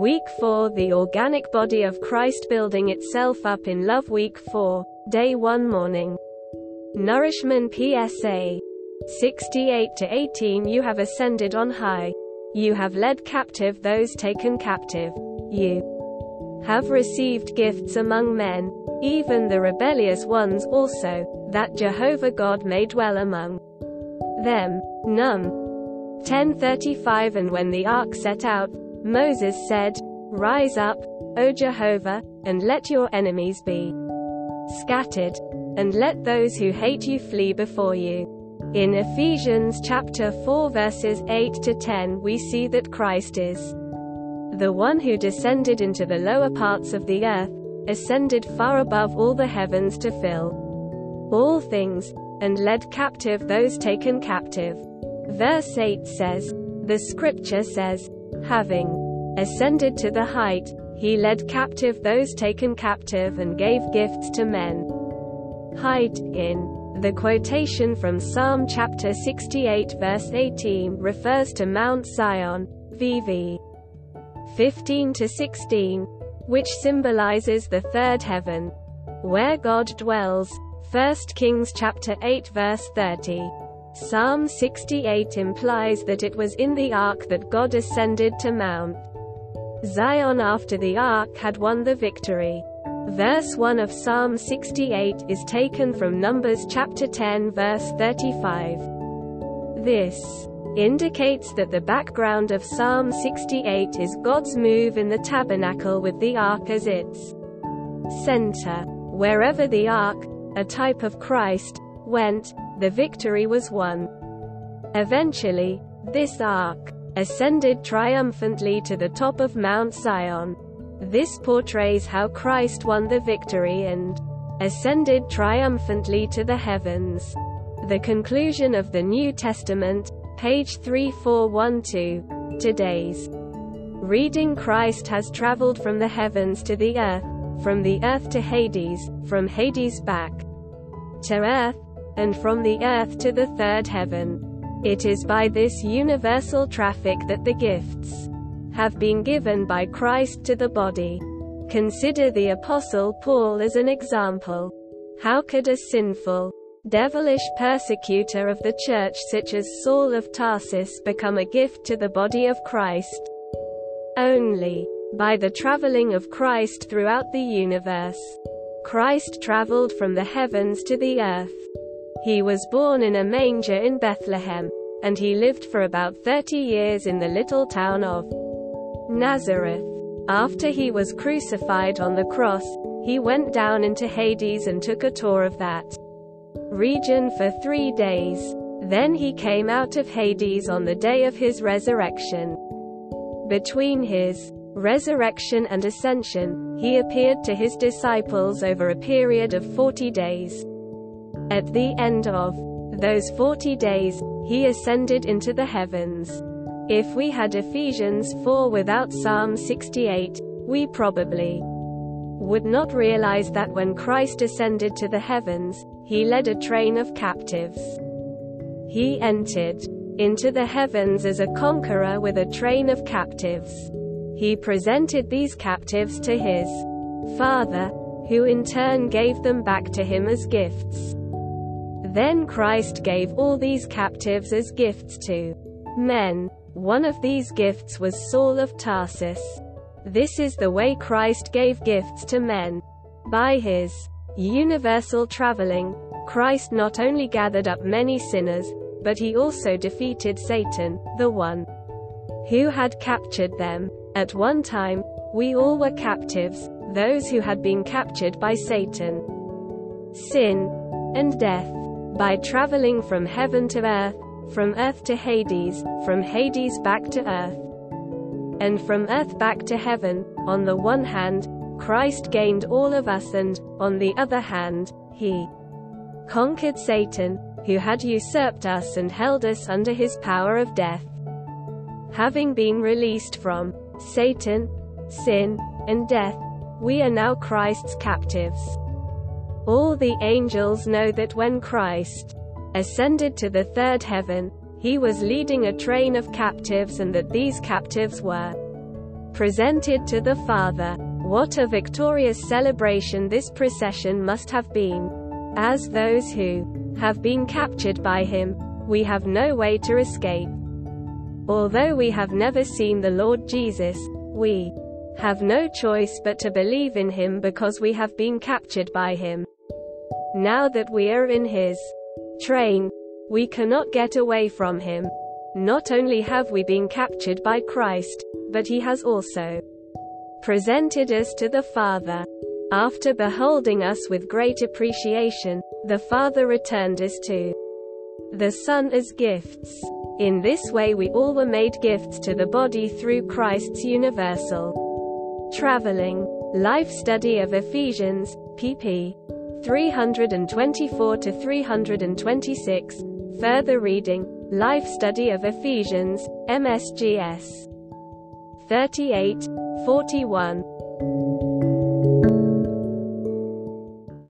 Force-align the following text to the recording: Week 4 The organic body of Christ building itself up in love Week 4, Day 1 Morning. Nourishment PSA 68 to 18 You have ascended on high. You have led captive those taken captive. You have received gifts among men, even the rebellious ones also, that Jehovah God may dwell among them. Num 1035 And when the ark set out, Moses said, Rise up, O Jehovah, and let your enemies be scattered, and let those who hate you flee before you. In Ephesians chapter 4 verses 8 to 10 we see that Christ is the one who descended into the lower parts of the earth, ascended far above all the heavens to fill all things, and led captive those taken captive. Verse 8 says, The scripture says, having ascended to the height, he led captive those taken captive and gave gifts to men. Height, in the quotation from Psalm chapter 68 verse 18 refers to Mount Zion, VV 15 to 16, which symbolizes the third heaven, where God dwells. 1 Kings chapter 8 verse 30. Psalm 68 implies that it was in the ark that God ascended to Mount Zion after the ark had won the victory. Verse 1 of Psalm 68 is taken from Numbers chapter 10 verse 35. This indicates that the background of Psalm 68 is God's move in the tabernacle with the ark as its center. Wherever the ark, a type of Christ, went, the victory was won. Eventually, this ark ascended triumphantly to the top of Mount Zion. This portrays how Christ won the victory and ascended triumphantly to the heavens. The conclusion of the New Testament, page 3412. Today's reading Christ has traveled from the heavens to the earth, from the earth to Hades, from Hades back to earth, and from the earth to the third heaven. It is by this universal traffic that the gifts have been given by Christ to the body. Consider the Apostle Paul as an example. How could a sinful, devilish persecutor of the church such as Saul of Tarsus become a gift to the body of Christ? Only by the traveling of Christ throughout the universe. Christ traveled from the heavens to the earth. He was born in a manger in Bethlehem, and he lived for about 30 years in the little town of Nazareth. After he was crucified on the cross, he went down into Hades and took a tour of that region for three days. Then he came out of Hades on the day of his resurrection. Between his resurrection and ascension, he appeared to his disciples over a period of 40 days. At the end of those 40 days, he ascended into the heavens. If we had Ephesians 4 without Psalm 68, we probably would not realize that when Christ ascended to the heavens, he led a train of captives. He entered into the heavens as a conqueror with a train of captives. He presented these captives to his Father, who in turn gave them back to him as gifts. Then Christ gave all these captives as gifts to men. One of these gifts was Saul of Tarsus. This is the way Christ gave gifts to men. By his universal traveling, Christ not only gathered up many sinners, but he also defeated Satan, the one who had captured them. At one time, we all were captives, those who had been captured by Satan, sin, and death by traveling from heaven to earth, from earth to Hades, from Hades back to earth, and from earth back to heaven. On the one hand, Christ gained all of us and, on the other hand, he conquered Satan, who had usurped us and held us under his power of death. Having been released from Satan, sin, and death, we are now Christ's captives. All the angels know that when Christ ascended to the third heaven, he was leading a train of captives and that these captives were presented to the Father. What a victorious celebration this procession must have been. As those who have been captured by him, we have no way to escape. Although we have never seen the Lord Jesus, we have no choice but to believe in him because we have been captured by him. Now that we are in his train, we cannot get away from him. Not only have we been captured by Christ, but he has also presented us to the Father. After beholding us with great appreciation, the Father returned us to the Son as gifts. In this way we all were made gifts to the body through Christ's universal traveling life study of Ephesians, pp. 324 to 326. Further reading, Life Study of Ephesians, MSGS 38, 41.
Week 0.00 0.26
4 0.38 0.70
The 0.70 0.94
organic 0.94 1.52
body 1.52 1.82
of 1.82 2.00
Christ 2.00 2.46
building 2.48 2.88
itself 2.88 3.44
up 3.44 3.68
in 3.68 3.86
love 3.86 4.08
Week 4.08 4.38
4, 4.50 4.82
Day 5.10 5.34
1 5.34 5.68
Morning. 5.68 6.16
Nourishment 6.94 7.74
PSA 7.74 8.58
68 9.20 9.88
to 9.98 10.08
18 10.10 10.66
You 10.66 10.80
have 10.80 11.00
ascended 11.00 11.54
on 11.54 11.68
high. 11.68 12.14
You 12.54 12.72
have 12.72 12.94
led 12.94 13.26
captive 13.26 13.82
those 13.82 14.14
taken 14.14 14.56
captive. 14.56 15.12
You 15.50 16.62
have 16.64 16.88
received 16.88 17.54
gifts 17.54 17.96
among 17.96 18.34
men, 18.34 18.72
even 19.02 19.48
the 19.48 19.60
rebellious 19.60 20.24
ones 20.24 20.64
also, 20.64 21.50
that 21.52 21.76
Jehovah 21.76 22.30
God 22.30 22.64
may 22.64 22.86
dwell 22.86 23.18
among 23.18 23.60
them. 24.44 24.80
Num 25.04 25.50
1035 26.24 27.36
And 27.36 27.50
when 27.50 27.70
the 27.70 27.84
ark 27.84 28.14
set 28.14 28.46
out, 28.46 28.70
Moses 29.04 29.56
said, 29.68 29.98
Rise 30.32 30.76
up, 30.76 30.98
O 31.36 31.52
Jehovah, 31.52 32.22
and 32.44 32.62
let 32.62 32.90
your 32.90 33.08
enemies 33.12 33.62
be 33.62 33.94
scattered, 34.80 35.36
and 35.76 35.94
let 35.94 36.24
those 36.24 36.56
who 36.56 36.70
hate 36.70 37.04
you 37.04 37.18
flee 37.18 37.52
before 37.52 37.94
you. 37.94 38.26
In 38.74 38.94
Ephesians 38.94 39.80
chapter 39.82 40.30
4 40.44 40.70
verses 40.70 41.22
8 41.28 41.54
to 41.62 41.74
10 41.74 42.20
we 42.20 42.38
see 42.38 42.68
that 42.68 42.92
Christ 42.92 43.38
is 43.38 43.74
the 44.58 44.72
one 44.72 45.00
who 45.00 45.16
descended 45.16 45.80
into 45.80 46.04
the 46.04 46.18
lower 46.18 46.50
parts 46.50 46.92
of 46.92 47.06
the 47.06 47.24
earth, 47.24 47.50
ascended 47.88 48.44
far 48.56 48.80
above 48.80 49.16
all 49.16 49.34
the 49.34 49.46
heavens 49.46 49.96
to 49.98 50.10
fill 50.20 50.70
all 51.32 51.60
things, 51.60 52.12
and 52.40 52.58
led 52.58 52.90
captive 52.90 53.46
those 53.46 53.78
taken 53.78 54.20
captive. 54.20 54.76
Verse 55.28 55.78
8 55.78 56.06
says, 56.06 56.52
The 56.84 56.98
scripture 56.98 57.62
says, 57.62 58.10
having 58.44 59.34
ascended 59.38 59.96
to 59.98 60.10
the 60.10 60.24
height, 60.24 60.68
he 60.96 61.16
led 61.16 61.48
captive 61.48 62.02
those 62.02 62.34
taken 62.34 62.74
captive 62.74 63.38
and 63.38 63.56
gave 63.56 63.80
gifts 63.92 64.30
to 64.30 64.44
men. 64.44 64.88
Height, 65.78 66.18
in 66.18 66.98
the 67.00 67.12
quotation 67.12 67.96
from 67.96 68.20
Psalm 68.20 68.66
chapter 68.66 69.14
68 69.14 69.94
verse 69.98 70.30
18 70.32 70.98
refers 70.98 71.52
to 71.54 71.64
Mount 71.64 72.04
Zion, 72.06 72.66
VV 72.94 73.58
15 74.56 75.12
to 75.14 75.28
16, 75.28 76.02
which 76.46 76.68
symbolizes 76.82 77.68
the 77.68 77.80
third 77.80 78.22
heaven, 78.22 78.70
where 79.22 79.56
God 79.56 79.96
dwells. 79.96 80.50
1 80.90 81.14
Kings 81.36 81.72
chapter 81.72 82.16
8 82.20 82.48
verse 82.48 82.90
30. 82.96 83.48
Psalm 83.92 84.46
68 84.46 85.36
implies 85.36 86.04
that 86.04 86.22
it 86.22 86.36
was 86.36 86.54
in 86.54 86.74
the 86.74 86.92
ark 86.92 87.28
that 87.28 87.50
God 87.50 87.74
ascended 87.74 88.38
to 88.38 88.52
Mount 88.52 88.96
Zion 89.84 90.40
after 90.40 90.76
the 90.78 90.96
ark 90.96 91.36
had 91.36 91.56
won 91.56 91.82
the 91.82 91.96
victory. 91.96 92.62
Verse 93.08 93.56
1 93.56 93.80
of 93.80 93.90
Psalm 93.90 94.38
68 94.38 95.24
is 95.28 95.42
taken 95.44 95.92
from 95.92 96.20
Numbers 96.20 96.66
chapter 96.68 97.08
10 97.08 97.50
verse 97.50 97.90
35. 97.98 98.78
This 99.84 100.48
indicates 100.76 101.52
that 101.54 101.72
the 101.72 101.80
background 101.80 102.52
of 102.52 102.62
Psalm 102.62 103.10
68 103.10 103.96
is 103.98 104.16
God's 104.22 104.56
move 104.56 104.98
in 104.98 105.08
the 105.08 105.18
tabernacle 105.18 106.00
with 106.00 106.18
the 106.20 106.36
ark 106.36 106.70
as 106.70 106.86
its 106.86 107.34
center. 108.24 108.84
Wherever 108.86 109.66
the 109.66 109.88
ark, 109.88 110.24
a 110.56 110.64
type 110.64 111.02
of 111.02 111.18
Christ, 111.18 111.80
went, 112.06 112.54
the 112.80 112.90
victory 112.90 113.46
was 113.46 113.70
won. 113.70 114.08
Eventually, 114.94 115.80
this 116.12 116.40
ark 116.40 116.92
ascended 117.16 117.84
triumphantly 117.84 118.80
to 118.82 118.96
the 118.96 119.10
top 119.10 119.40
of 119.40 119.54
Mount 119.54 119.92
Zion. 119.92 120.56
This 121.00 121.38
portrays 121.38 122.06
how 122.06 122.28
Christ 122.28 122.84
won 122.84 123.06
the 123.06 123.20
victory 123.20 123.84
and 123.84 124.18
ascended 124.60 125.28
triumphantly 125.28 126.26
to 126.28 126.42
the 126.42 126.56
heavens. 126.56 127.34
The 127.88 127.98
conclusion 127.98 128.74
of 128.74 128.92
the 128.92 129.02
New 129.02 129.32
Testament, 129.32 130.10
page 130.36 130.78
3412. 130.78 132.60
Today's 132.60 133.28
reading 133.30 134.56
Christ 134.56 135.06
has 135.08 135.30
traveled 135.30 135.82
from 135.82 135.98
the 135.98 136.08
heavens 136.08 136.62
to 136.62 136.76
the 136.76 136.98
earth, 136.98 137.22
from 137.62 137.82
the 137.82 138.00
earth 138.02 138.30
to 138.30 138.40
Hades, 138.40 139.10
from 139.26 139.46
Hades 139.46 140.00
back 140.00 140.32
to 141.24 141.40
earth, 141.40 141.76
and 142.16 142.36
from 142.36 142.62
the 142.62 142.78
earth 142.84 143.18
to 143.18 143.32
the 143.32 143.46
third 143.56 143.86
heaven. 143.86 144.40
It 144.84 145.04
is 145.04 145.24
by 145.24 145.48
this 145.48 145.84
universal 145.84 146.66
traffic 146.66 147.18
that 147.28 147.44
the 147.44 147.54
gifts 147.54 148.28
have 148.72 148.98
been 148.98 149.22
given 149.22 149.66
by 149.66 149.86
Christ 149.86 150.44
to 150.44 150.56
the 150.56 150.68
body. 150.68 151.20
Consider 151.68 152.30
the 152.30 152.48
Apostle 152.48 153.12
Paul 153.22 153.60
as 153.60 153.76
an 153.76 153.88
example. 153.88 154.72
How 155.22 155.42
could 155.42 155.68
a 155.68 155.76
sinful, 155.76 156.52
devilish 156.88 157.46
persecutor 157.58 158.48
of 158.48 158.58
the 158.60 158.76
church 158.86 159.16
such 159.30 159.52
as 159.52 159.82
Saul 159.84 160.14
of 160.14 160.32
Tarsus 160.32 161.00
become 161.04 161.36
a 161.36 161.44
gift 161.44 161.84
to 161.86 161.96
the 161.96 162.08
body 162.08 162.46
of 162.46 162.56
Christ? 162.64 163.28
Only 164.16 164.86
by 165.18 165.36
the 165.36 165.50
traveling 165.50 166.14
of 166.14 166.30
Christ 166.30 166.88
throughout 166.88 167.30
the 167.32 167.40
universe. 167.40 168.20
Christ 168.84 169.42
traveled 169.42 169.92
from 169.92 170.14
the 170.14 170.24
heavens 170.24 170.82
to 170.84 170.96
the 170.96 171.20
earth. 171.20 171.69
He 172.22 172.42
was 172.42 172.66
born 172.70 173.02
in 173.02 173.16
a 173.16 173.24
manger 173.24 173.76
in 173.76 173.96
Bethlehem, 173.96 174.70
and 175.02 175.18
he 175.18 175.34
lived 175.34 175.64
for 175.64 175.84
about 175.84 176.14
30 176.22 176.58
years 176.58 177.06
in 177.06 177.18
the 177.18 177.28
little 177.28 177.66
town 177.66 178.04
of 178.04 178.30
Nazareth. 179.08 179.82
After 180.28 180.68
he 180.68 180.90
was 180.90 181.14
crucified 181.14 181.98
on 181.98 182.14
the 182.14 182.26
cross, 182.26 182.64
he 183.06 183.18
went 183.18 183.54
down 183.54 183.84
into 183.84 184.06
Hades 184.06 184.66
and 184.66 184.82
took 184.82 185.02
a 185.02 185.10
tour 185.10 185.44
of 185.44 185.56
that 185.58 185.86
region 186.70 187.30
for 187.38 187.50
three 187.62 187.90
days. 187.92 188.54
Then 188.82 189.14
he 189.14 189.32
came 189.32 189.70
out 189.70 189.96
of 189.96 190.06
Hades 190.06 190.68
on 190.68 190.84
the 190.84 190.94
day 190.94 191.24
of 191.24 191.34
his 191.34 191.62
resurrection. 191.62 192.54
Between 193.48 194.02
his 194.02 194.52
resurrection 194.74 195.66
and 195.70 195.86
ascension, 195.86 196.76
he 196.78 196.98
appeared 196.98 197.42
to 197.44 197.54
his 197.54 197.76
disciples 197.76 198.62
over 198.62 198.90
a 198.90 198.96
period 198.96 199.54
of 199.54 199.74
40 199.74 200.10
days. 200.10 200.66
At 201.50 201.72
the 201.72 201.94
end 201.98 202.28
of 202.28 202.54
those 203.00 203.28
40 203.30 203.74
days, 203.74 204.22
he 204.46 204.66
ascended 204.66 205.24
into 205.24 205.52
the 205.52 205.66
heavens. 205.66 206.30
If 206.88 207.12
we 207.16 207.28
had 207.28 207.56
Ephesians 207.56 208.32
4 208.44 208.70
without 208.70 209.12
Psalm 209.12 209.56
68, 209.56 210.40
we 210.68 210.86
probably 210.86 211.60
would 211.62 212.64
not 212.64 212.92
realize 212.92 213.50
that 213.50 213.70
when 213.70 213.96
Christ 213.96 214.42
ascended 214.42 214.94
to 214.96 215.08
the 215.08 215.18
heavens, 215.18 215.84
he 216.06 216.24
led 216.24 216.46
a 216.46 216.54
train 216.54 216.96
of 216.96 217.14
captives. 217.14 217.80
He 218.88 219.20
entered 219.20 219.82
into 220.18 220.52
the 220.52 220.66
heavens 220.66 221.26
as 221.26 221.40
a 221.40 221.52
conqueror 221.54 222.20
with 222.20 222.38
a 222.38 222.46
train 222.46 222.88
of 222.88 223.04
captives. 223.04 223.90
He 224.36 224.54
presented 224.54 225.28
these 225.28 225.56
captives 225.56 226.20
to 226.20 226.38
his 226.38 226.68
Father, 227.36 227.88
who 228.28 228.44
in 228.44 228.62
turn 228.62 229.08
gave 229.08 229.42
them 229.42 229.64
back 229.64 229.90
to 229.92 230.04
him 230.04 230.28
as 230.28 230.46
gifts. 230.46 231.16
Then 232.12 232.44
Christ 232.44 233.04
gave 233.04 233.32
all 233.34 233.56
these 233.56 233.86
captives 233.86 234.52
as 234.52 234.72
gifts 234.72 235.16
to 235.26 235.54
men. 235.96 236.50
One 236.74 237.04
of 237.04 237.20
these 237.22 237.52
gifts 237.52 238.00
was 238.00 238.30
Saul 238.32 238.58
of 238.58 238.76
Tarsus. 238.76 239.40
This 240.04 240.40
is 240.40 240.56
the 240.56 240.72
way 240.72 240.96
Christ 240.96 241.50
gave 241.52 241.84
gifts 241.84 242.24
to 242.26 242.40
men. 242.40 242.82
By 243.30 243.58
his 243.58 243.92
universal 244.36 245.24
traveling, 245.24 245.94
Christ 246.26 246.72
not 246.72 246.98
only 246.98 247.28
gathered 247.28 247.68
up 247.68 247.84
many 247.84 248.18
sinners, 248.18 248.66
but 249.02 249.16
he 249.16 249.36
also 249.36 249.76
defeated 249.76 250.36
Satan, 250.36 250.98
the 251.16 251.30
one 251.30 251.64
who 252.48 252.70
had 252.70 252.98
captured 252.98 253.56
them. 253.56 253.88
At 254.16 254.34
one 254.34 254.64
time, 254.64 255.04
we 255.32 255.54
all 255.54 255.78
were 255.78 255.92
captives, 255.92 256.68
those 256.92 257.30
who 257.30 257.38
had 257.38 257.62
been 257.62 257.84
captured 257.84 258.40
by 258.40 258.54
Satan, 258.54 259.22
sin, 260.12 260.68
and 261.14 261.38
death 261.38 261.79
by 262.20 262.36
traveling 262.36 263.00
from 263.00 263.24
heaven 263.24 263.66
to 263.66 263.80
earth, 263.82 264.14
from 264.52 264.74
earth 264.74 265.02
to 265.04 265.16
Hades, 265.16 265.82
from 266.04 266.20
Hades 266.20 266.78
back 266.80 267.10
to 267.12 267.26
earth, 267.26 267.58
and 268.60 268.78
from 268.82 269.06
earth 269.08 269.38
back 269.38 269.64
to 269.64 269.78
heaven. 269.78 270.26
On 270.46 270.66
the 270.66 270.76
one 270.76 271.02
hand, 271.02 271.48
Christ 271.80 272.30
gained 272.30 272.66
all 272.66 272.92
of 272.92 273.08
us 273.08 273.32
and, 273.32 273.58
on 273.78 273.98
the 273.98 274.12
other 274.18 274.38
hand, 274.38 274.92
he 275.14 275.48
conquered 276.28 276.78
Satan, 276.78 277.40
who 277.64 277.78
had 277.78 278.04
usurped 278.04 278.66
us 278.66 278.98
and 278.98 279.10
held 279.10 279.46
us 279.46 279.70
under 279.70 279.94
his 279.94 280.18
power 280.18 280.58
of 280.58 280.74
death. 280.74 281.06
Having 282.12 282.52
been 282.52 282.82
released 282.82 283.38
from 283.38 283.72
Satan, 283.98 284.68
sin, 285.08 285.58
and 285.88 286.06
death, 286.06 286.36
we 286.82 287.00
are 287.00 287.08
now 287.08 287.34
Christ's 287.34 287.94
captives. 287.98 288.60
All 289.70 289.94
the 289.94 290.16
angels 290.20 290.88
know 290.88 291.12
that 291.12 291.36
when 291.36 291.60
Christ 291.60 292.34
ascended 292.74 293.36
to 293.36 293.48
the 293.48 293.62
third 293.62 294.02
heaven, 294.02 294.50
he 294.80 294.98
was 294.98 295.22
leading 295.22 295.66
a 295.66 295.72
train 295.72 296.16
of 296.16 296.32
captives 296.32 296.98
and 296.98 297.14
that 297.14 297.30
these 297.30 297.60
captives 297.60 298.20
were 298.20 298.52
presented 299.32 300.08
to 300.08 300.20
the 300.20 300.34
Father. 300.44 300.96
What 301.22 301.58
a 301.58 301.68
victorious 301.68 302.48
celebration 302.48 303.28
this 303.28 303.48
procession 303.48 304.24
must 304.24 304.50
have 304.50 304.72
been. 304.72 305.08
As 305.56 305.88
those 305.88 306.32
who 306.32 306.96
have 306.98 307.22
been 307.22 307.46
captured 307.46 308.02
by 308.02 308.24
him, 308.24 308.56
we 308.88 309.04
have 309.04 309.24
no 309.24 309.54
way 309.54 309.78
to 309.84 309.98
escape. 309.98 310.48
Although 311.48 311.94
we 311.94 312.10
have 312.10 312.32
never 312.32 312.64
seen 312.64 313.00
the 313.00 313.12
Lord 313.22 313.46
Jesus, 313.46 313.96
we 314.34 314.72
have 315.16 315.42
no 315.42 315.68
choice 315.68 316.20
but 316.24 316.40
to 316.40 316.50
believe 316.50 316.96
in 316.96 317.08
him 317.08 317.40
because 317.40 317.80
we 317.80 317.92
have 317.92 318.16
been 318.16 318.40
captured 318.40 318.90
by 318.92 319.14
him. 319.14 319.46
Now 320.34 320.68
that 320.68 320.90
we 320.90 321.10
are 321.10 321.26
in 321.26 321.44
his 321.44 321.78
train, 322.40 322.90
we 323.30 323.46
cannot 323.46 323.92
get 323.92 324.16
away 324.16 324.48
from 324.48 324.80
him. 324.80 325.08
Not 325.54 325.90
only 325.90 326.20
have 326.20 326.50
we 326.50 326.64
been 326.64 326.88
captured 326.88 327.42
by 327.42 327.60
Christ, 327.60 328.24
but 328.50 328.66
he 328.66 328.80
has 328.80 329.02
also 329.02 329.60
presented 330.42 331.12
us 331.12 331.34
to 331.34 331.48
the 331.48 331.62
Father. 331.62 332.24
After 332.72 333.12
beholding 333.12 333.82
us 333.82 334.08
with 334.08 334.28
great 334.28 334.62
appreciation, 334.62 335.60
the 335.86 335.98
Father 335.98 336.46
returned 336.46 337.02
us 337.02 337.18
to 337.24 337.52
the 338.32 338.50
Son 338.50 338.92
as 338.92 339.12
gifts. 339.12 339.82
In 340.20 340.40
this 340.40 340.70
way 340.70 340.94
we 340.94 341.08
all 341.10 341.34
were 341.34 341.46
made 341.46 341.74
gifts 341.82 342.18
to 342.20 342.34
the 342.34 342.46
body 342.46 342.88
through 342.88 343.26
Christ's 343.26 343.82
universal 343.84 345.50
traveling 345.56 346.26
life 346.54 346.90
study 346.90 347.38
of 347.38 347.54
Ephesians, 347.54 348.36
pp. 348.56 349.14
324 349.64 351.16
to 351.18 351.32
326. 351.42 353.02
Further 353.40 353.80
reading, 353.80 354.26
Life 354.50 354.86
Study 354.86 355.30
of 355.30 355.44
Ephesians, 355.44 356.26
MSGS 356.48 357.68
38, 358.68 359.48
41. 359.84 360.64